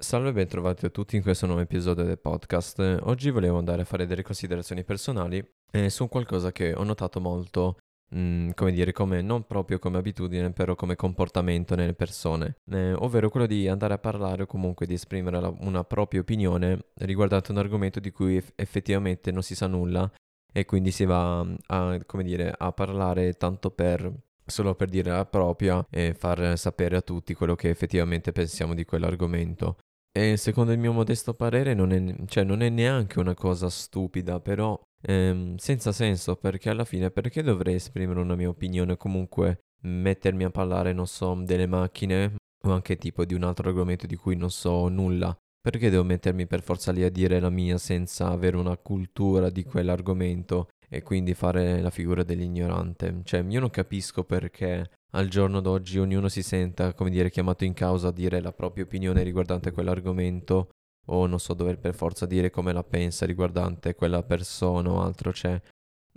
Salve 0.00 0.28
e 0.28 0.32
ben 0.32 0.46
trovati 0.46 0.86
a 0.86 0.90
tutti 0.90 1.16
in 1.16 1.22
questo 1.22 1.46
nuovo 1.46 1.60
episodio 1.60 2.04
del 2.04 2.20
podcast. 2.20 3.00
Oggi 3.02 3.30
volevo 3.30 3.58
andare 3.58 3.82
a 3.82 3.84
fare 3.84 4.06
delle 4.06 4.22
considerazioni 4.22 4.84
personali 4.84 5.44
eh, 5.72 5.90
su 5.90 6.06
qualcosa 6.08 6.52
che 6.52 6.72
ho 6.72 6.84
notato 6.84 7.20
molto, 7.20 7.78
mh, 8.10 8.20
mm, 8.20 8.50
come 8.50 8.70
dire, 8.70 8.92
come, 8.92 9.22
non 9.22 9.44
proprio 9.44 9.80
come 9.80 9.98
abitudine, 9.98 10.52
però 10.52 10.76
come 10.76 10.94
comportamento 10.94 11.74
nelle 11.74 11.94
persone, 11.94 12.58
eh, 12.70 12.92
ovvero 12.92 13.28
quello 13.28 13.46
di 13.46 13.66
andare 13.66 13.94
a 13.94 13.98
parlare 13.98 14.44
o 14.44 14.46
comunque 14.46 14.86
di 14.86 14.94
esprimere 14.94 15.40
la, 15.40 15.52
una 15.62 15.82
propria 15.82 16.20
opinione 16.20 16.90
riguardante 16.98 17.50
un 17.50 17.58
argomento 17.58 17.98
di 17.98 18.12
cui 18.12 18.36
eff- 18.36 18.52
effettivamente 18.54 19.32
non 19.32 19.42
si 19.42 19.56
sa 19.56 19.66
nulla 19.66 20.08
e 20.52 20.64
quindi 20.64 20.92
si 20.92 21.06
va 21.06 21.40
a, 21.40 21.98
come 22.06 22.22
dire, 22.22 22.54
a 22.56 22.70
parlare 22.70 23.32
tanto 23.32 23.72
per 23.72 24.12
solo 24.46 24.76
per 24.76 24.88
dire 24.88 25.10
la 25.10 25.26
propria 25.26 25.84
e 25.90 26.14
far 26.14 26.56
sapere 26.56 26.96
a 26.96 27.02
tutti 27.02 27.34
quello 27.34 27.56
che 27.56 27.68
effettivamente 27.68 28.30
pensiamo 28.30 28.74
di 28.74 28.84
quell'argomento. 28.84 29.76
E 30.12 30.36
secondo 30.36 30.72
il 30.72 30.78
mio 30.78 30.92
modesto 30.92 31.34
parere 31.34 31.74
non 31.74 31.92
è, 31.92 32.26
cioè, 32.26 32.44
non 32.44 32.62
è 32.62 32.68
neanche 32.68 33.18
una 33.18 33.34
cosa 33.34 33.68
stupida, 33.68 34.40
però 34.40 34.80
ehm, 35.02 35.56
senza 35.56 35.92
senso, 35.92 36.36
perché 36.36 36.70
alla 36.70 36.84
fine 36.84 37.10
perché 37.10 37.42
dovrei 37.42 37.74
esprimere 37.74 38.20
una 38.20 38.34
mia 38.34 38.48
opinione 38.48 38.96
comunque 38.96 39.60
mettermi 39.82 40.44
a 40.44 40.50
parlare, 40.50 40.92
non 40.92 41.06
so, 41.06 41.34
delle 41.44 41.66
macchine 41.66 42.34
o 42.66 42.72
anche 42.72 42.96
tipo 42.96 43.24
di 43.24 43.34
un 43.34 43.44
altro 43.44 43.68
argomento 43.68 44.06
di 44.06 44.16
cui 44.16 44.34
non 44.36 44.50
so 44.50 44.88
nulla? 44.88 45.36
Perché 45.60 45.90
devo 45.90 46.04
mettermi 46.04 46.46
per 46.46 46.62
forza 46.62 46.92
lì 46.92 47.02
a 47.04 47.10
dire 47.10 47.40
la 47.40 47.50
mia 47.50 47.78
senza 47.78 48.28
avere 48.28 48.56
una 48.56 48.76
cultura 48.76 49.50
di 49.50 49.64
quell'argomento 49.64 50.68
e 50.88 51.02
quindi 51.02 51.34
fare 51.34 51.80
la 51.80 51.90
figura 51.90 52.22
dell'ignorante? 52.22 53.20
Cioè, 53.24 53.44
io 53.46 53.60
non 53.60 53.70
capisco 53.70 54.24
perché 54.24 54.90
al 55.12 55.28
giorno 55.28 55.60
d'oggi 55.60 55.98
ognuno 55.98 56.28
si 56.28 56.42
senta, 56.42 56.92
come 56.94 57.10
dire, 57.10 57.30
chiamato 57.30 57.64
in 57.64 57.74
causa 57.74 58.08
a 58.08 58.12
dire 58.12 58.40
la 58.40 58.52
propria 58.52 58.84
opinione 58.84 59.22
riguardante 59.22 59.72
quell'argomento 59.72 60.68
o 61.10 61.26
non 61.26 61.38
so, 61.40 61.54
dover 61.54 61.78
per 61.78 61.94
forza 61.94 62.26
dire 62.26 62.50
come 62.50 62.72
la 62.72 62.84
pensa 62.84 63.24
riguardante 63.24 63.94
quella 63.94 64.22
persona 64.22 64.90
o 64.90 65.00
altro, 65.00 65.32
cioè 65.32 65.60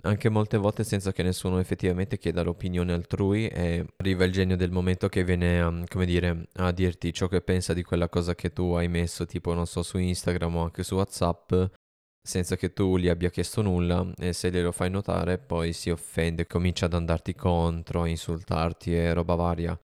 anche 0.04 0.28
molte 0.28 0.56
volte 0.56 0.84
senza 0.84 1.12
che 1.12 1.22
nessuno 1.22 1.58
effettivamente 1.58 2.18
chieda 2.18 2.42
l'opinione 2.42 2.92
altrui 2.92 3.46
e 3.46 3.86
arriva 3.98 4.24
il 4.24 4.32
genio 4.32 4.56
del 4.56 4.72
momento 4.72 5.08
che 5.08 5.24
viene 5.24 5.60
a, 5.60 5.72
come 5.88 6.06
dire, 6.06 6.48
a 6.54 6.72
dirti 6.72 7.12
ciò 7.12 7.28
che 7.28 7.40
pensa 7.40 7.72
di 7.72 7.84
quella 7.84 8.08
cosa 8.08 8.34
che 8.34 8.52
tu 8.52 8.72
hai 8.72 8.88
messo, 8.88 9.26
tipo 9.26 9.54
non 9.54 9.66
so, 9.66 9.82
su 9.82 9.98
Instagram 9.98 10.56
o 10.56 10.62
anche 10.64 10.82
su 10.82 10.96
WhatsApp 10.96 11.52
senza 12.22 12.56
che 12.56 12.72
tu 12.72 12.96
gli 12.98 13.08
abbia 13.08 13.30
chiesto 13.30 13.62
nulla 13.62 14.12
e 14.16 14.32
se 14.32 14.50
glielo 14.50 14.70
fai 14.70 14.90
notare 14.90 15.38
poi 15.38 15.72
si 15.72 15.90
offende, 15.90 16.46
comincia 16.46 16.86
ad 16.86 16.94
andarti 16.94 17.34
contro, 17.34 18.02
a 18.02 18.08
insultarti 18.08 18.94
e 18.94 19.12
roba 19.12 19.34
varia. 19.34 19.78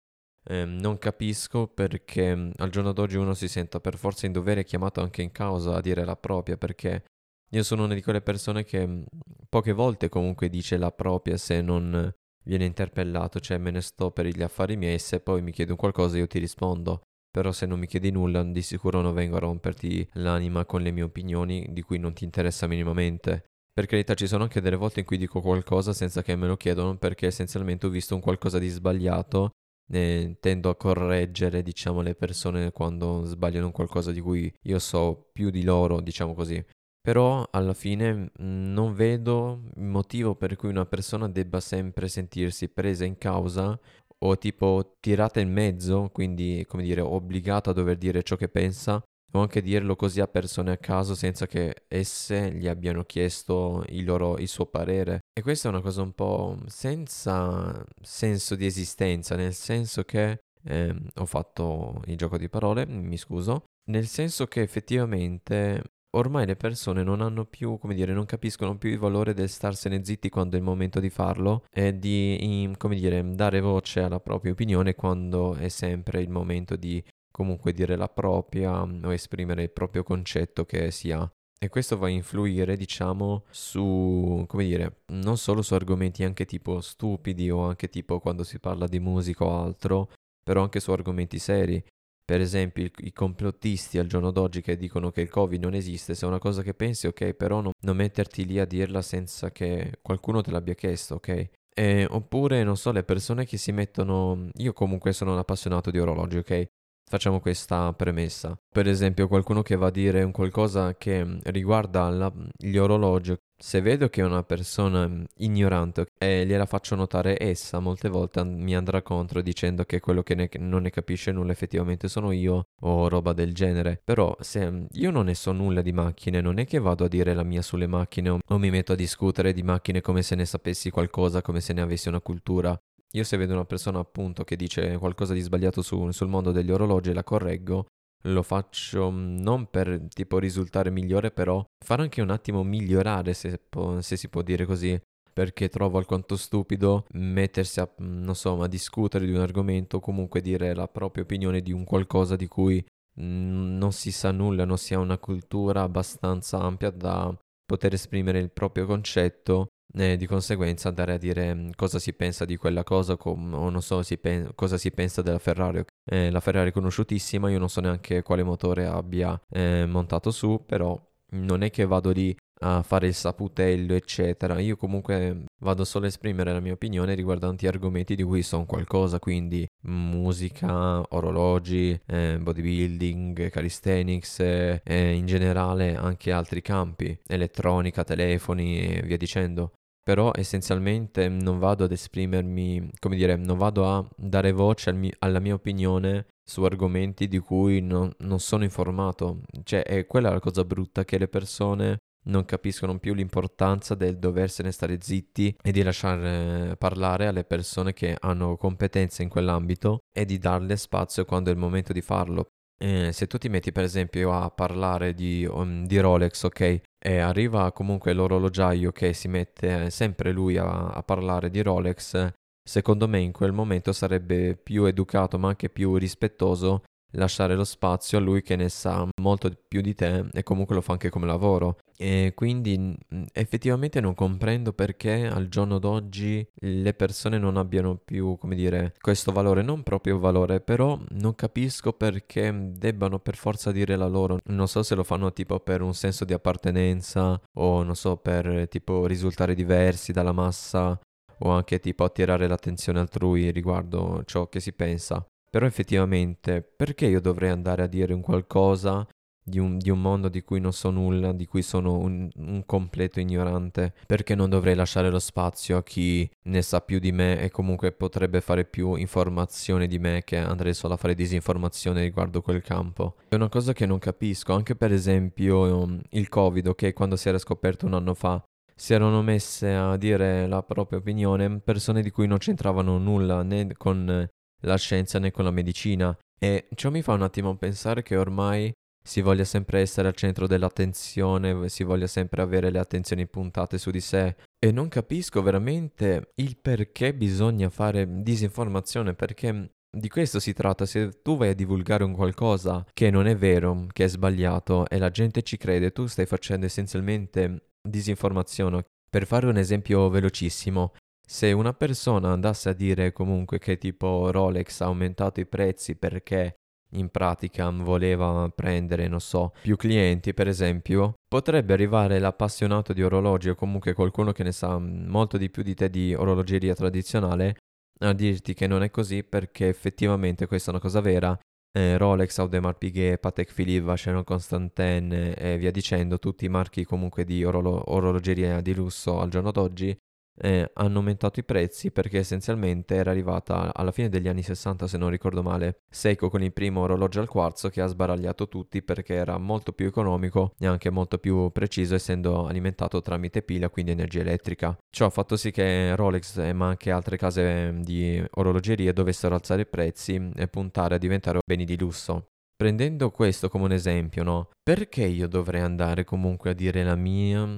Eh, 0.50 0.64
non 0.64 0.98
capisco 0.98 1.68
perché 1.68 2.36
mm, 2.36 2.52
al 2.58 2.70
giorno 2.70 2.94
d'oggi 2.94 3.18
uno 3.18 3.34
si 3.34 3.48
senta 3.50 3.82
per 3.82 3.98
forza 3.98 4.28
in 4.28 4.32
dovere 4.32 4.64
chiamato 4.64 5.02
anche 5.02 5.22
in 5.22 5.32
causa 5.32 5.76
a 5.76 5.82
dire 5.82 6.06
la 6.06 6.16
propria 6.16 6.56
perché 6.56 7.04
io 7.50 7.64
sono 7.64 7.84
una 7.84 7.94
di 7.94 8.02
quelle 8.02 8.22
persone 8.22 8.64
che 8.64 8.88
mm, 8.88 9.04
poche 9.50 9.74
volte 9.74 10.08
comunque 10.08 10.48
dice 10.48 10.78
la 10.78 10.92
propria 10.92 11.36
se 11.38 11.62
non 11.62 12.14
viene 12.46 12.64
interpellato, 12.66 13.40
cioè 13.42 13.58
me 13.58 13.72
ne 13.72 13.82
sto 13.82 14.12
per 14.12 14.26
gli 14.28 14.42
affari 14.42 14.78
miei 14.78 14.96
e 14.96 15.00
se 15.00 15.20
poi 15.20 15.42
mi 15.42 15.52
chiedi 15.52 15.72
un 15.72 15.78
qualcosa 15.78 16.18
io 16.18 16.28
ti 16.28 16.40
rispondo 16.40 17.02
però 17.38 17.52
se 17.52 17.68
non 17.68 17.78
mi 17.78 17.86
chiedi 17.86 18.10
nulla 18.10 18.42
di 18.42 18.64
sicuro 18.64 19.00
non 19.00 19.14
vengo 19.14 19.36
a 19.36 19.42
romperti 19.42 20.10
l'anima 20.14 20.66
con 20.66 20.82
le 20.82 20.90
mie 20.90 21.04
opinioni 21.04 21.68
di 21.70 21.84
cui 21.84 22.00
non 22.00 22.12
ti 22.14 22.24
interessa 22.24 22.66
minimamente. 22.66 23.44
Per 23.72 23.86
carità 23.86 24.16
ci 24.16 24.26
sono 24.26 24.42
anche 24.42 24.60
delle 24.60 24.76
volte 24.76 25.02
in 25.02 25.06
cui 25.06 25.18
dico 25.18 25.40
qualcosa 25.40 25.94
senza 25.94 26.24
che 26.24 26.36
me 26.36 26.48
lo 26.48 26.58
chiedano 26.58 26.98
perché 26.98 27.28
essenzialmente 27.28 27.86
ho 27.86 27.90
visto 27.90 28.16
un 28.16 28.22
qualcosa 28.22 28.58
di 28.58 28.70
sbagliato 28.70 29.52
e 29.88 30.38
tendo 30.40 30.70
a 30.70 30.76
correggere 30.76 31.62
diciamo 31.62 32.02
le 32.02 32.16
persone 32.16 32.72
quando 32.72 33.24
sbagliano 33.26 33.70
qualcosa 33.70 34.12
di 34.12 34.20
cui 34.20 34.52
io 34.64 34.80
so 34.80 35.30
più 35.32 35.52
di 35.52 35.62
loro 35.62 36.02
diciamo 36.02 36.34
così. 36.34 36.60
Però 37.00 37.48
alla 37.52 37.76
fine 37.76 38.32
non 38.38 38.96
vedo 38.96 39.62
il 39.76 39.84
motivo 39.84 40.34
per 40.34 40.56
cui 40.56 40.70
una 40.70 40.88
persona 40.88 41.30
debba 41.30 41.60
sempre 41.60 42.08
sentirsi 42.08 42.68
presa 42.68 43.06
in 43.06 43.20
causa 43.20 43.80
o 44.26 44.38
tipo 44.38 44.96
tirata 45.00 45.40
in 45.40 45.52
mezzo, 45.52 46.10
quindi 46.12 46.66
come 46.68 46.84
dire 46.84 47.02
obbligato 47.02 47.70
a 47.70 47.74
dover 47.74 47.98
dire 47.98 48.24
ciò 48.24 48.36
che 48.36 48.50
pensa 48.50 49.02
o 49.34 49.42
anche 49.42 49.62
dirlo 49.62 49.96
così 49.96 50.22
a 50.22 50.28
persone 50.28 50.72
a 50.72 50.78
caso 50.78 51.14
senza 51.14 51.48
che 51.48 51.84
esse 51.88 52.52
gli 52.54 52.68
abbiano 52.68 53.04
chiesto 53.04 53.84
il, 53.90 54.06
loro, 54.06 54.38
il 54.38 54.48
suo 54.48 54.66
parere. 54.66 55.20
E 55.34 55.42
questa 55.42 55.68
è 55.68 55.72
una 55.72 55.82
cosa 55.82 56.02
un 56.02 56.14
po' 56.14 56.58
senza 56.68 57.86
senso 58.02 58.56
di 58.56 58.66
esistenza, 58.66 59.36
nel 59.36 59.54
senso 59.54 60.04
che 60.04 60.40
eh, 60.64 60.96
ho 61.16 61.26
fatto 61.26 62.02
il 62.06 62.16
gioco 62.18 62.38
di 62.38 62.50
parole, 62.50 62.86
mi 62.88 63.18
scuso, 63.18 63.66
nel 63.92 64.08
senso 64.08 64.48
che 64.48 64.62
effettivamente 64.62 65.84
ormai 66.18 66.46
le 66.46 66.56
persone 66.56 67.04
non 67.04 67.22
hanno 67.22 67.46
più, 67.46 67.78
come 67.78 67.94
dire, 67.94 68.14
non 68.14 68.26
capiscono 68.26 68.78
più 68.78 68.90
il 68.90 68.98
valore 68.98 69.34
del 69.34 69.50
starsene 69.50 70.04
zitti 70.04 70.30
quando 70.30 70.56
è 70.56 70.60
il 70.60 70.66
momento 70.66 71.00
di 71.00 71.10
farlo 71.10 71.66
e 71.72 71.98
di, 71.98 72.74
come 72.78 72.96
dire, 72.96 73.24
dare 73.34 73.62
voce 73.62 74.02
alla 74.02 74.20
propria 74.20 74.52
opinione 74.52 74.96
quando 74.96 75.56
è 75.56 75.70
sempre 75.70 76.22
il 76.22 76.30
momento 76.30 76.76
di 76.76 77.04
comunque 77.32 77.72
dire 77.72 77.96
la 77.96 78.10
propria 78.10 78.82
o 78.82 79.14
esprimere 79.14 79.64
il 79.64 79.72
proprio 79.72 80.04
concetto 80.04 80.66
che 80.66 80.92
si 80.92 81.12
ha. 81.12 81.30
E 81.60 81.70
questo 81.70 81.98
va 81.98 82.08
a 82.08 82.10
influire, 82.10 82.76
diciamo, 82.76 83.46
su, 83.50 84.44
come 84.48 84.64
dire, 84.64 85.02
non 85.14 85.38
solo 85.38 85.62
su 85.62 85.74
argomenti 85.74 86.24
anche 86.24 86.46
tipo 86.46 86.82
stupidi 86.82 87.50
o 87.50 87.62
anche 87.62 87.90
tipo 87.90 88.20
quando 88.20 88.44
si 88.44 88.60
parla 88.60 88.88
di 88.88 89.00
musica 89.00 89.44
o 89.44 89.64
altro, 89.64 90.12
però 90.44 90.62
anche 90.62 90.80
su 90.80 90.92
argomenti 90.92 91.40
seri 91.40 91.84
per 92.28 92.42
esempio 92.42 92.90
i, 92.98 93.14
complottisti 93.14 93.98
al 93.98 94.08
giorno 94.08 94.32
d'oggi 94.32 94.62
che 94.62 94.76
dicono 94.76 95.12
che 95.12 95.22
il 95.22 95.30
covid 95.30 95.64
non 95.64 95.74
esiste, 95.74 96.14
se 96.14 96.26
è 96.26 96.28
una 96.28 96.40
cosa 96.40 96.62
che 96.62 96.74
pensi 96.74 97.08
ok, 97.08 97.32
però 97.32 97.62
non, 97.62 97.72
non 97.80 97.96
metterti 97.96 98.46
lì 98.46 98.60
a 98.60 98.66
dirla 98.66 99.02
senza 99.02 99.50
che 99.54 100.00
qualcuno 100.02 100.42
te 100.42 100.52
l'abbia 100.52 100.74
chiesto, 100.74 101.16
ok? 101.16 101.50
E, 101.74 102.06
oppure, 102.10 102.64
non 102.64 102.76
so, 102.76 102.92
le 102.92 103.04
persone 103.04 103.46
che 103.46 103.56
si 103.56 103.72
mettono... 103.72 104.50
Io 104.56 104.74
comunque 104.74 105.14
sono 105.14 105.32
un 105.32 105.38
appassionato 105.38 105.90
di 105.90 106.00
orologi, 106.00 106.38
ok? 106.40 106.66
Facciamo 107.10 107.40
questa 107.40 107.94
premessa. 107.94 108.60
Per 108.70 108.86
esempio, 108.86 109.30
qualcuno 109.30 109.62
che 109.62 109.78
va 109.78 109.88
a 109.88 109.92
dire 109.92 110.24
un 110.24 110.34
qualcosa 110.34 110.96
che 110.96 111.40
riguarda 111.44 112.10
la, 112.10 112.30
gli 112.58 112.76
orologi, 112.76 113.34
se 113.58 113.80
vedo 113.80 114.10
che 114.10 114.20
è 114.20 114.26
una 114.26 114.44
persona 114.44 115.08
mm, 115.08 115.24
ignorante 115.38 116.08
e 116.18 116.46
gliela 116.46 116.66
faccio 116.66 116.96
notare 116.96 117.42
essa, 117.42 117.80
molte 117.80 118.10
volte 118.10 118.44
mi 118.44 118.76
andrà 118.76 119.02
contro 119.02 119.42
dicendo 119.42 119.86
che 119.86 120.02
quello 120.02 120.22
che 120.22 120.36
ne, 120.36 120.50
non 120.60 120.82
ne 120.82 120.90
capisce 120.90 121.32
nulla 121.32 121.54
effettivamente 121.54 122.10
sono 122.10 122.32
io 122.34 122.68
o 122.82 123.08
roba 123.08 123.32
del 123.32 123.54
genere. 123.54 124.02
Però 124.04 124.36
se 124.42 124.70
mm, 124.70 124.86
io 124.92 125.10
non 125.10 125.26
ne 125.26 125.34
so 125.34 125.54
nulla 125.54 125.82
di 125.82 125.94
macchine, 125.94 126.42
non 126.42 126.60
è 126.60 126.66
che 126.66 126.78
vado 126.80 127.06
a 127.06 127.08
dire 127.08 127.34
la 127.34 127.44
mia 127.44 127.62
sulle 127.62 127.88
macchine 127.88 128.30
o, 128.32 128.40
o 128.46 128.58
mi 128.58 128.70
metto 128.70 128.92
a 128.92 128.96
discutere 128.96 129.54
di 129.54 129.64
macchine 129.64 130.02
come 130.02 130.24
se 130.24 130.36
ne 130.36 130.44
sapessi 130.44 130.90
qualcosa, 130.90 131.42
come 131.42 131.62
se 131.62 131.72
ne 131.72 131.80
avessi 131.82 132.10
una 132.10 132.20
cultura. 132.20 132.78
Io 133.14 133.24
se 133.24 133.38
vedo 133.38 133.54
una 133.54 133.66
persona 133.66 134.00
appunto 134.00 134.44
che 134.44 134.56
dice 134.56 134.98
qualcosa 134.98 135.34
di 135.34 135.42
sbagliato 135.42 135.82
su, 135.82 136.12
sul 136.12 136.28
mondo 136.28 136.52
degli 136.52 136.72
orologi 136.72 137.14
la 137.14 137.24
correggo, 137.24 137.86
lo 138.24 138.44
faccio 138.44 139.12
mm, 139.12 139.38
non 139.40 139.70
per 139.70 140.08
tipo 140.14 140.40
risultare 140.40 140.90
migliore, 140.90 141.32
però 141.32 141.64
fare 141.84 142.02
anche 142.04 142.22
un 142.22 142.30
attimo 142.30 142.64
migliorare, 142.64 143.34
se, 143.34 143.58
po- 143.58 144.02
se 144.02 144.18
si 144.18 144.28
può 144.28 144.42
dire 144.42 144.66
così, 144.66 145.00
perché 145.32 145.70
trovo 145.70 145.98
alquanto 145.98 146.36
stupido 146.36 147.06
mettersi 147.14 147.80
a, 147.80 147.90
mm, 148.02 148.24
non 148.24 148.36
so, 148.36 148.62
a 148.62 148.68
discutere 148.68 149.26
di 149.26 149.32
un 149.32 149.42
argomento 149.42 149.98
o 149.98 150.00
comunque 150.00 150.42
dire 150.42 150.74
la 150.74 150.88
propria 150.88 151.24
opinione 151.24 151.62
di 151.62 151.72
un 151.72 151.84
qualcosa 151.84 152.36
di 152.36 152.48
cui 152.48 152.84
mm, 153.22 153.78
non 153.78 153.92
si 153.94 154.12
sa 154.12 154.32
nulla, 154.32 154.66
non 154.66 154.78
si 154.78 154.94
ha 154.94 155.00
una 155.00 155.18
cultura 155.18 155.84
abbastanza 155.84 156.60
ampia 156.60 156.90
da 156.90 157.34
poter 157.66 157.94
esprimere 157.94 158.40
il 158.40 158.50
proprio 158.50 158.86
concetto 158.86 159.67
e 159.94 160.18
di 160.18 160.26
conseguenza 160.28 160.90
andare 160.90 161.14
a 161.14 161.18
dire 161.18 161.70
cosa 161.76 162.00
si 162.00 162.14
pensa 162.14 162.46
di 162.46 162.58
quella 162.58 162.84
cosa 162.84 163.16
com- 163.16 163.54
o 163.54 163.70
non 163.70 163.82
so 163.82 164.04
si 164.04 164.18
pen- 164.18 164.52
cosa 164.56 164.78
si 164.78 164.92
pensa 164.92 165.22
della 165.22 165.40
Ferrari. 165.40 165.84
Eh, 166.06 166.30
la 166.32 166.40
Ferrari 166.40 166.70
è 166.70 166.74
conosciutissima, 166.74 167.50
io 167.50 167.60
non 167.60 167.70
so 167.70 167.82
neanche 167.82 168.22
quale 168.22 168.44
motore 168.44 168.86
abbia 168.86 169.40
eh, 169.50 169.86
montato 169.88 170.32
su, 170.32 170.64
però 170.66 171.00
non 171.32 171.62
è 171.62 171.70
che 171.70 171.86
vado 171.86 172.12
lì 172.12 172.36
a 172.60 172.82
fare 172.82 173.08
il 173.08 173.14
saputello, 173.14 173.94
eccetera. 173.94 174.60
Io 174.60 174.76
comunque 174.78 175.46
vado 175.60 175.84
solo 175.84 176.06
a 176.06 176.08
esprimere 176.08 176.54
la 176.54 176.60
mia 176.60 176.74
opinione 176.74 177.16
riguardanti 177.16 177.68
argomenti 177.68 178.16
di 178.16 178.24
cui 178.24 178.42
so 178.44 178.64
qualcosa, 178.66 179.20
quindi 179.20 179.68
musica, 179.84 181.02
orologi, 181.10 182.00
eh, 182.06 182.38
bodybuilding, 182.40 183.50
calisthenics 183.50 184.40
eh, 184.40 184.82
in 185.14 185.26
generale 185.26 185.96
anche 185.96 186.32
altri 186.32 186.62
campi, 186.62 187.18
elettronica, 187.28 188.04
telefoni 188.04 188.80
e 188.80 189.02
via 189.04 189.18
dicendo. 189.18 189.74
Però 190.04 190.32
essenzialmente 190.34 191.28
non 191.28 191.60
vado 191.60 191.84
ad 191.84 191.92
esprimermi, 191.92 192.90
come 192.98 193.18
dire, 193.18 193.36
non 193.36 193.58
vado 193.58 193.86
a 193.86 194.08
dare 194.16 194.54
voce 194.54 194.90
al 194.90 194.96
mi- 194.96 195.14
alla 195.20 195.40
mia 195.40 195.54
opinione 195.54 196.28
su 196.50 196.64
argomenti 196.64 197.28
di 197.28 197.40
cui 197.40 197.82
non, 197.82 198.10
non 198.20 198.40
sono 198.40 198.64
informato. 198.64 199.42
Cioè, 199.64 199.84
è 199.84 200.06
quella 200.06 200.30
la 200.32 200.40
cosa 200.40 200.64
brutta 200.64 201.04
che 201.04 201.18
le 201.18 201.28
persone 201.28 201.98
non 202.28 202.46
capiscono 202.46 202.98
più 203.00 203.14
l'importanza 203.14 203.96
del 203.96 204.18
doversene 204.18 204.72
stare 204.72 205.00
zitti 205.02 205.56
e 205.62 205.72
di 205.72 205.84
lasciare 205.84 206.76
parlare 206.78 207.28
alle 207.28 207.44
persone 207.44 207.94
che 207.94 208.16
hanno 208.20 208.58
competenze 208.58 209.24
in 209.24 209.30
quell'ambito 209.30 210.00
e 210.12 210.26
di 210.26 210.38
darle 210.38 210.78
spazio 210.78 211.26
quando 211.26 211.50
è 211.50 211.54
il 211.54 211.60
momento 211.60 211.94
di 211.94 212.02
farlo. 212.02 212.48
Eh, 212.80 213.12
se 213.12 213.26
tu 213.26 213.38
ti 213.40 213.50
metti 213.50 213.72
per 213.72 213.84
esempio 213.84 214.34
a 214.34 214.52
parlare 214.52 215.14
di, 215.14 215.48
um, 215.50 215.86
di 215.88 216.00
Rolex, 216.00 216.44
ok? 216.44 216.82
E 217.00 217.18
arriva 217.18 217.72
comunque 217.72 218.14
l'orologiaio 218.14 218.92
che 218.92 219.14
si 219.14 219.28
mette 219.28 219.90
sempre 219.90 220.32
lui 220.32 220.58
a, 220.58 220.90
a 220.90 221.02
parlare 221.02 221.50
di 221.50 221.62
Rolex, 221.62 222.32
secondo 222.64 223.08
me 223.08 223.20
in 223.20 223.32
quel 223.32 223.52
momento 223.52 223.94
sarebbe 223.94 224.56
più 224.56 224.84
educato 224.84 225.40
ma 225.40 225.48
anche 225.48 225.70
più 225.70 225.96
rispettoso 225.96 226.84
lasciare 227.12 227.56
lo 227.56 227.64
spazio 227.64 228.18
a 228.18 228.22
lui 228.22 228.42
che 228.42 228.56
ne 228.56 228.70
sa 228.70 229.08
molto 229.22 229.52
più 229.68 229.82
di 229.82 229.94
te 229.94 230.26
e 230.32 230.44
comunque 230.44 230.76
lo 230.76 230.82
fa 230.82 230.94
anche 230.94 231.10
come 231.10 231.26
lavoro. 231.26 231.78
E 232.00 232.34
quindi 232.36 232.96
effettivamente 233.34 234.00
non 234.00 234.14
comprendo 234.14 234.72
perché 234.72 235.26
al 235.26 235.48
giorno 235.48 235.80
d'oggi 235.80 236.48
le 236.54 236.94
persone 236.94 237.40
non 237.40 237.58
abbiano 237.58 237.96
più, 237.96 238.38
come 238.38 238.56
dire, 238.56 238.94
questo 239.00 239.32
valore, 239.32 239.64
non 239.64 239.82
proprio 239.82 240.20
valore, 240.20 240.60
però 240.62 241.00
non 241.10 241.34
capisco 241.34 241.94
perché 241.94 242.54
debbano 242.74 243.18
per 243.20 243.36
forza 243.36 243.72
dire 243.72 243.96
la 243.96 244.08
loro. 244.08 244.38
Non 244.46 244.68
so 244.68 244.84
se 244.84 244.94
lo 244.94 245.04
fanno 245.04 245.34
tipo 245.34 245.60
per 245.60 245.82
un 245.82 245.96
senso 245.96 246.24
di 246.24 246.34
appartenenza 246.34 247.42
o 247.56 247.82
non 247.82 247.96
so 247.96 248.18
per 248.18 248.68
tipo 248.70 249.08
risultare 249.08 249.56
diversi 249.56 250.12
dalla 250.12 250.34
massa 250.34 251.00
o 251.40 251.50
anche 251.50 251.80
tipo 251.80 252.04
attirare 252.04 252.48
l'attenzione 252.48 253.00
altrui 253.00 253.52
riguardo 253.52 254.22
ciò 254.26 254.50
che 254.50 254.60
si 254.60 254.74
pensa. 254.74 255.26
Però 255.50 255.66
effettivamente, 255.66 256.62
perché 256.62 257.06
io 257.08 257.22
dovrei 257.22 257.50
andare 257.50 257.84
a 257.84 257.88
dire 257.88 258.14
un 258.14 258.22
qualcosa 258.22 259.08
di 259.48 259.60
un, 259.60 259.78
di 259.78 259.90
un 259.90 260.02
mondo 260.02 260.28
di 260.28 260.42
cui 260.44 260.60
non 260.60 260.74
so 260.74 260.90
nulla, 260.90 261.32
di 261.32 261.46
cui 261.46 261.62
sono 261.62 261.98
un, 261.98 262.30
un, 262.36 262.66
completo 262.66 263.22
ignorante? 263.22 263.94
Perché 264.06 264.36
non 264.36 264.50
dovrei 264.50 264.76
lasciare 264.76 265.10
lo 265.10 265.20
spazio 265.20 265.78
a 265.78 265.84
chi 265.84 266.30
ne 266.44 266.62
sa 266.62 266.82
più 266.82 267.00
di 267.00 267.14
me 267.14 267.40
e 267.40 267.50
comunque 267.50 267.94
potrebbe 267.94 268.42
fare 268.42 268.66
più 268.66 268.96
informazione 268.96 269.88
di 269.88 270.00
me 270.00 270.24
che 270.26 270.36
andrei 270.36 270.74
solo 270.74 270.96
a 270.96 270.98
fare 270.98 271.16
disinformazione 271.16 272.02
riguardo 272.02 272.42
quel 272.42 272.62
campo? 272.62 273.16
È 273.30 273.36
una 273.36 273.48
cosa 273.48 273.72
che 273.72 273.86
non 273.86 274.00
capisco, 274.00 274.54
anche 274.54 274.76
per 274.76 274.92
esempio 274.92 275.82
um, 275.84 276.02
il 276.10 276.28
Covid, 276.28 276.68
ok, 276.68 276.94
quando 276.94 277.16
si 277.16 277.30
era 277.30 277.38
scoperto 277.38 277.86
un 277.86 277.94
anno 277.94 278.14
fa, 278.14 278.44
si 278.76 278.94
erano 278.94 279.22
messe 279.22 279.74
a 279.74 279.96
dire 279.96 280.46
la 280.46 280.62
propria 280.62 281.00
opinione 281.00 281.60
persone 281.62 282.02
di 282.02 282.12
cui 282.12 282.28
non 282.28 282.38
c'entravano 282.38 282.98
nulla 282.98 283.44
né 283.44 283.74
con 283.78 284.28
la 284.62 284.78
scienza 284.78 285.20
né 285.20 285.32
con 285.32 285.44
la 285.44 285.52
medicina. 285.52 286.18
E 286.40 286.68
ciò 286.76 286.90
mi 286.90 287.02
fa 287.02 287.14
un 287.14 287.24
attimo 287.24 287.56
pensare 287.56 288.04
che 288.04 288.16
ormai 288.16 288.72
si 289.04 289.22
voglia 289.22 289.46
sempre 289.46 289.80
essere 289.80 290.10
al 290.10 290.16
centro 290.16 290.48
dell'attenzione, 290.48 291.70
si 291.70 291.84
voglia 291.84 292.08
sempre 292.08 292.42
avere 292.42 292.70
le 292.70 292.80
attenzioni 292.80 293.26
puntate 293.26 293.78
su 293.78 293.90
di 293.90 294.02
sé. 294.02 294.36
E 294.60 294.72
non 294.72 294.90
capisco 294.90 295.42
veramente 295.42 296.32
il 296.36 296.58
perché 296.58 297.14
bisogna 297.14 297.70
fare 297.70 298.06
disinformazione 298.22 299.14
perché 299.14 299.72
di 299.90 300.10
questo 300.10 300.40
si 300.40 300.54
tratta, 300.54 300.86
se 300.86 301.22
tu 301.22 301.38
vai 301.38 301.50
a 301.50 301.54
divulgare 301.54 302.04
un 302.04 302.14
qualcosa 302.14 302.86
che 302.94 303.10
non 303.10 303.26
è 303.28 303.36
vero, 303.36 303.88
che 303.94 304.04
è 304.04 304.08
sbagliato 304.08 304.88
e 304.90 304.98
la 304.98 305.10
gente 305.10 305.42
ci 305.42 305.58
crede, 305.58 305.92
tu 305.92 306.06
stai 306.06 306.26
facendo 306.26 306.66
essenzialmente 306.66 307.70
disinformazione. 307.82 308.84
Per 309.10 309.26
fare 309.26 309.48
un 309.48 309.58
esempio 309.58 310.10
velocissimo, 310.10 310.94
se 311.30 311.52
una 311.52 311.74
persona 311.74 312.32
andasse 312.32 312.70
a 312.70 312.74
dire 312.74 313.12
comunque 313.12 313.60
che 313.60 313.78
tipo 313.78 314.32
Rolex 314.32 314.80
ha 314.80 314.86
aumentato 314.86 315.42
i 315.42 315.46
prezzi 315.46 315.98
perché 315.98 316.56
in 316.92 317.10
pratica 317.10 317.70
voleva 317.70 318.50
prendere, 318.56 319.10
non 319.10 319.20
so, 319.20 319.52
più 319.62 319.76
clienti, 319.76 320.34
per 320.34 320.48
esempio, 320.48 321.16
potrebbe 321.28 321.74
arrivare 321.74 322.18
l'appassionato 322.20 322.94
di 322.94 323.04
orologi 323.04 323.50
o 323.50 323.56
comunque 323.56 323.92
qualcuno 323.92 324.32
che 324.32 324.44
ne 324.44 324.54
sa 324.54 324.80
molto 324.80 325.36
di 325.36 325.50
più 325.50 325.64
di 325.64 325.74
te 325.74 325.90
di 325.90 326.14
orologeria 326.14 326.74
tradizionale 326.74 327.58
a 328.00 328.14
dirti 328.14 328.54
che 328.54 328.68
non 328.68 328.82
è 328.82 328.90
così 328.90 329.26
perché 329.26 329.68
effettivamente 329.68 330.48
questa 330.48 330.70
è 330.70 330.74
una 330.76 330.82
cosa 330.82 331.02
vera. 331.02 331.38
Eh, 331.74 331.98
Rolex, 331.98 332.38
Audemars 332.38 332.78
Piguet, 332.78 333.20
Patek 333.20 333.54
Philippe, 333.54 333.84
Vacheron 333.84 334.24
Constantin 334.24 335.34
e 335.36 335.58
via 335.58 335.72
dicendo, 335.72 336.20
tutti 336.20 336.46
i 336.46 336.50
marchi 336.50 336.86
comunque 336.86 337.26
di 337.26 337.44
orolo- 337.44 337.92
orologeria 337.92 338.62
di 338.62 338.74
lusso 338.74 339.20
al 339.20 339.30
giorno 339.30 339.52
d'oggi 339.52 339.98
eh, 340.40 340.70
hanno 340.74 340.98
aumentato 340.98 341.40
i 341.40 341.44
prezzi 341.44 341.92
perché 341.92 342.20
essenzialmente 342.20 342.96
era 342.96 343.12
arrivata 343.12 343.74
alla 343.74 343.92
fine 343.92 344.10
degli 344.10 344.28
anni 344.28 344.44
60 344.44 344.88
se 344.88 344.98
non 344.98 345.10
ricordo 345.10 345.42
male 345.42 345.82
Seiko 345.90 346.30
con 346.30 346.44
il 346.44 346.54
primo 346.54 346.82
orologio 346.82 347.20
al 347.20 347.28
quarzo 347.28 347.70
che 347.70 347.82
ha 347.82 347.88
sbaragliato 347.88 348.48
tutti 348.48 348.82
perché 348.84 349.16
era 349.16 349.38
molto 349.38 349.72
più 349.72 349.88
economico 349.88 350.54
e 350.60 350.68
anche 350.68 350.90
molto 350.90 351.18
più 351.18 351.52
preciso 351.52 351.96
essendo 351.96 352.46
alimentato 352.46 353.02
tramite 353.02 353.42
pila 353.42 353.70
quindi 353.70 353.92
energia 353.92 354.22
elettrica 354.22 354.78
ciò 354.90 355.06
ha 355.06 355.12
fatto 355.12 355.36
sì 355.36 355.52
che 355.52 355.96
Rolex 355.96 356.38
eh, 356.38 356.54
ma 356.54 356.68
anche 356.68 356.92
altre 356.92 357.18
case 357.18 357.76
di 357.80 358.24
orologerie 358.36 358.94
dovessero 358.94 359.36
alzare 359.36 359.62
i 359.62 359.68
prezzi 359.68 360.32
e 360.36 360.48
puntare 360.48 360.96
a 360.96 360.98
diventare 361.00 361.40
beni 361.46 361.66
di 361.66 361.78
lusso 361.78 362.28
Prendendo 362.58 363.12
questo 363.12 363.50
come 363.50 363.66
un 363.66 363.72
esempio, 363.72 364.24
no? 364.24 364.50
Perché 364.64 365.06
io 365.06 365.28
dovrei 365.28 365.62
andare 365.62 366.04
comunque 366.04 366.50
a 366.50 366.54
dire 366.54 366.84
la 366.84 366.96
mia? 366.96 367.56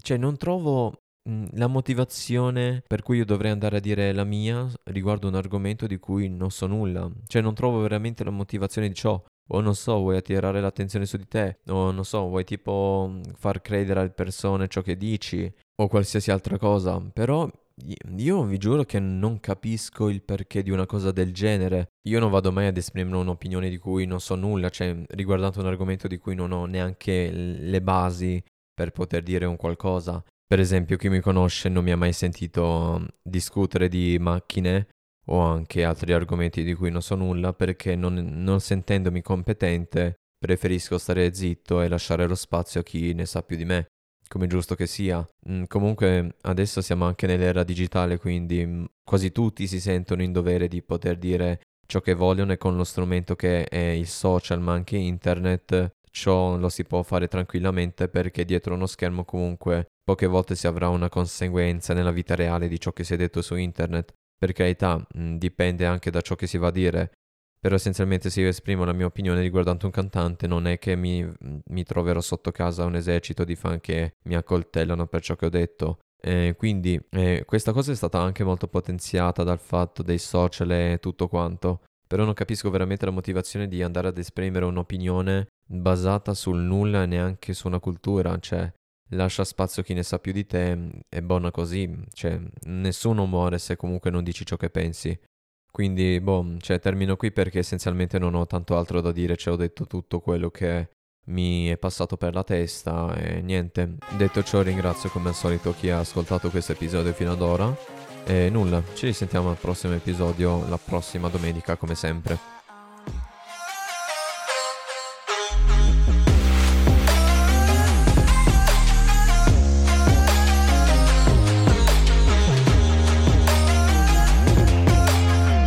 Cioè, 0.00 0.16
non 0.16 0.36
trovo 0.36 1.02
la 1.52 1.66
motivazione 1.66 2.82
per 2.86 3.02
cui 3.02 3.18
io 3.18 3.24
dovrei 3.24 3.50
andare 3.50 3.78
a 3.78 3.80
dire 3.80 4.12
la 4.12 4.24
mia 4.24 4.68
riguardo 4.84 5.28
un 5.28 5.34
argomento 5.34 5.86
di 5.86 5.98
cui 5.98 6.28
non 6.28 6.50
so 6.50 6.66
nulla. 6.66 7.10
Cioè 7.26 7.42
non 7.42 7.54
trovo 7.54 7.80
veramente 7.80 8.24
la 8.24 8.30
motivazione 8.30 8.88
di 8.88 8.94
ciò. 8.94 9.22
O 9.52 9.60
non 9.60 9.74
so, 9.74 9.98
vuoi 9.98 10.16
attirare 10.16 10.60
l'attenzione 10.60 11.06
su 11.06 11.16
di 11.16 11.26
te. 11.26 11.58
O 11.68 11.90
non 11.90 12.04
so, 12.04 12.28
vuoi 12.28 12.44
tipo 12.44 13.08
mhmm, 13.10 13.32
far 13.34 13.60
credere 13.60 14.00
alle 14.00 14.10
persone 14.10 14.68
ciò 14.68 14.80
che 14.80 14.96
dici. 14.96 15.52
O 15.82 15.88
qualsiasi 15.88 16.30
altra 16.30 16.56
cosa. 16.56 17.00
Però 17.12 17.50
io 18.16 18.44
vi 18.44 18.58
giuro 18.58 18.84
che 18.84 19.00
non 19.00 19.40
capisco 19.40 20.08
il 20.08 20.22
perché 20.22 20.62
di 20.62 20.70
una 20.70 20.86
cosa 20.86 21.10
del 21.10 21.32
genere. 21.32 21.92
Io 22.08 22.20
non 22.20 22.30
vado 22.30 22.52
mai 22.52 22.66
ad 22.66 22.76
esprimere 22.76 23.16
un'opinione 23.16 23.68
di 23.68 23.78
cui 23.78 24.06
non 24.06 24.20
so 24.20 24.34
nulla, 24.34 24.68
cioè 24.68 24.96
riguardante 25.08 25.58
un 25.58 25.66
argomento 25.66 26.06
di 26.06 26.18
cui 26.18 26.34
non 26.34 26.52
ho 26.52 26.66
neanche 26.66 27.30
le 27.30 27.82
basi 27.82 28.42
per 28.72 28.90
poter 28.92 29.22
dire 29.22 29.46
un 29.46 29.56
qualcosa. 29.56 30.22
Per 30.50 30.58
esempio, 30.58 30.96
chi 30.96 31.08
mi 31.08 31.20
conosce 31.20 31.68
non 31.68 31.84
mi 31.84 31.92
ha 31.92 31.96
mai 31.96 32.12
sentito 32.12 33.06
discutere 33.22 33.86
di 33.86 34.18
macchine 34.18 34.88
o 35.26 35.38
anche 35.38 35.84
altri 35.84 36.12
argomenti 36.12 36.64
di 36.64 36.74
cui 36.74 36.90
non 36.90 37.02
so 37.02 37.14
nulla 37.14 37.52
perché 37.52 37.94
non, 37.94 38.14
non 38.14 38.58
sentendomi 38.58 39.22
competente 39.22 40.16
preferisco 40.36 40.98
stare 40.98 41.32
zitto 41.34 41.80
e 41.82 41.88
lasciare 41.88 42.26
lo 42.26 42.34
spazio 42.34 42.80
a 42.80 42.82
chi 42.82 43.14
ne 43.14 43.26
sa 43.26 43.44
più 43.44 43.56
di 43.56 43.64
me, 43.64 43.90
come 44.26 44.48
giusto 44.48 44.74
che 44.74 44.88
sia. 44.88 45.24
Comunque 45.68 46.34
adesso 46.40 46.80
siamo 46.80 47.04
anche 47.04 47.28
nell'era 47.28 47.62
digitale, 47.62 48.18
quindi 48.18 48.84
quasi 49.04 49.30
tutti 49.30 49.68
si 49.68 49.78
sentono 49.78 50.24
in 50.24 50.32
dovere 50.32 50.66
di 50.66 50.82
poter 50.82 51.16
dire 51.16 51.60
ciò 51.86 52.00
che 52.00 52.14
vogliono 52.14 52.50
e 52.50 52.56
con 52.56 52.74
lo 52.74 52.82
strumento 52.82 53.36
che 53.36 53.66
è 53.66 53.90
il 53.90 54.08
social 54.08 54.60
ma 54.60 54.72
anche 54.72 54.96
internet 54.96 55.92
ciò 56.10 56.56
lo 56.56 56.68
si 56.68 56.82
può 56.82 57.04
fare 57.04 57.28
tranquillamente 57.28 58.08
perché 58.08 58.44
dietro 58.44 58.74
uno 58.74 58.86
schermo 58.86 59.24
comunque 59.24 59.86
Poche 60.10 60.26
volte 60.26 60.56
si 60.56 60.66
avrà 60.66 60.88
una 60.88 61.08
conseguenza 61.08 61.94
nella 61.94 62.10
vita 62.10 62.34
reale 62.34 62.66
di 62.66 62.80
ciò 62.80 62.90
che 62.90 63.04
si 63.04 63.14
è 63.14 63.16
detto 63.16 63.42
su 63.42 63.54
internet. 63.54 64.12
Per 64.36 64.50
carità, 64.52 64.96
mh, 64.96 65.36
dipende 65.36 65.86
anche 65.86 66.10
da 66.10 66.20
ciò 66.20 66.34
che 66.34 66.48
si 66.48 66.58
va 66.58 66.66
a 66.66 66.72
dire. 66.72 67.12
Però 67.60 67.76
essenzialmente 67.76 68.28
se 68.28 68.40
io 68.40 68.48
esprimo 68.48 68.84
la 68.84 68.92
mia 68.92 69.06
opinione 69.06 69.40
riguardante 69.40 69.84
un 69.84 69.92
cantante 69.92 70.48
non 70.48 70.66
è 70.66 70.80
che 70.80 70.96
mi, 70.96 71.24
mi 71.66 71.84
troverò 71.84 72.20
sotto 72.20 72.50
casa 72.50 72.86
un 72.86 72.96
esercito 72.96 73.44
di 73.44 73.54
fan 73.54 73.78
che 73.78 74.14
mi 74.24 74.34
accoltellano 74.34 75.06
per 75.06 75.22
ciò 75.22 75.36
che 75.36 75.46
ho 75.46 75.48
detto. 75.48 75.98
Eh, 76.20 76.56
quindi 76.58 77.00
eh, 77.10 77.44
questa 77.46 77.70
cosa 77.70 77.92
è 77.92 77.94
stata 77.94 78.18
anche 78.18 78.42
molto 78.42 78.66
potenziata 78.66 79.44
dal 79.44 79.60
fatto 79.60 80.02
dei 80.02 80.18
social 80.18 80.72
e 80.72 80.98
tutto 81.00 81.28
quanto. 81.28 81.82
Però 82.08 82.24
non 82.24 82.34
capisco 82.34 82.68
veramente 82.68 83.04
la 83.04 83.12
motivazione 83.12 83.68
di 83.68 83.80
andare 83.80 84.08
ad 84.08 84.18
esprimere 84.18 84.64
un'opinione 84.64 85.46
basata 85.64 86.34
sul 86.34 86.58
nulla 86.58 87.04
e 87.04 87.06
neanche 87.06 87.52
su 87.52 87.68
una 87.68 87.78
cultura. 87.78 88.36
Cioè, 88.40 88.72
lascia 89.10 89.44
spazio 89.44 89.82
a 89.82 89.84
chi 89.84 89.94
ne 89.94 90.02
sa 90.02 90.18
più 90.18 90.32
di 90.32 90.46
te, 90.46 91.04
è 91.08 91.20
buona 91.20 91.50
così, 91.50 91.90
cioè 92.12 92.40
nessuno 92.66 93.26
muore 93.26 93.58
se 93.58 93.76
comunque 93.76 94.10
non 94.10 94.24
dici 94.24 94.44
ciò 94.44 94.56
che 94.56 94.70
pensi. 94.70 95.18
Quindi, 95.70 96.20
boh, 96.20 96.56
cioè 96.58 96.80
termino 96.80 97.16
qui 97.16 97.30
perché 97.30 97.60
essenzialmente 97.60 98.18
non 98.18 98.34
ho 98.34 98.46
tanto 98.46 98.76
altro 98.76 99.00
da 99.00 99.12
dire, 99.12 99.36
cioè 99.36 99.54
ho 99.54 99.56
detto 99.56 99.86
tutto 99.86 100.20
quello 100.20 100.50
che 100.50 100.88
mi 101.26 101.68
è 101.68 101.76
passato 101.76 102.16
per 102.16 102.34
la 102.34 102.42
testa 102.42 103.14
e 103.14 103.40
niente. 103.40 103.96
Detto 104.16 104.42
ciò 104.42 104.62
ringrazio 104.62 105.10
come 105.10 105.28
al 105.28 105.34
solito 105.34 105.74
chi 105.74 105.90
ha 105.90 106.00
ascoltato 106.00 106.50
questo 106.50 106.72
episodio 106.72 107.12
fino 107.12 107.32
ad 107.32 107.40
ora 107.40 107.74
e 108.24 108.50
nulla, 108.50 108.82
ci 108.94 109.06
risentiamo 109.06 109.50
al 109.50 109.56
prossimo 109.56 109.94
episodio 109.94 110.68
la 110.68 110.78
prossima 110.78 111.28
domenica 111.28 111.76
come 111.76 111.94
sempre. 111.94 112.59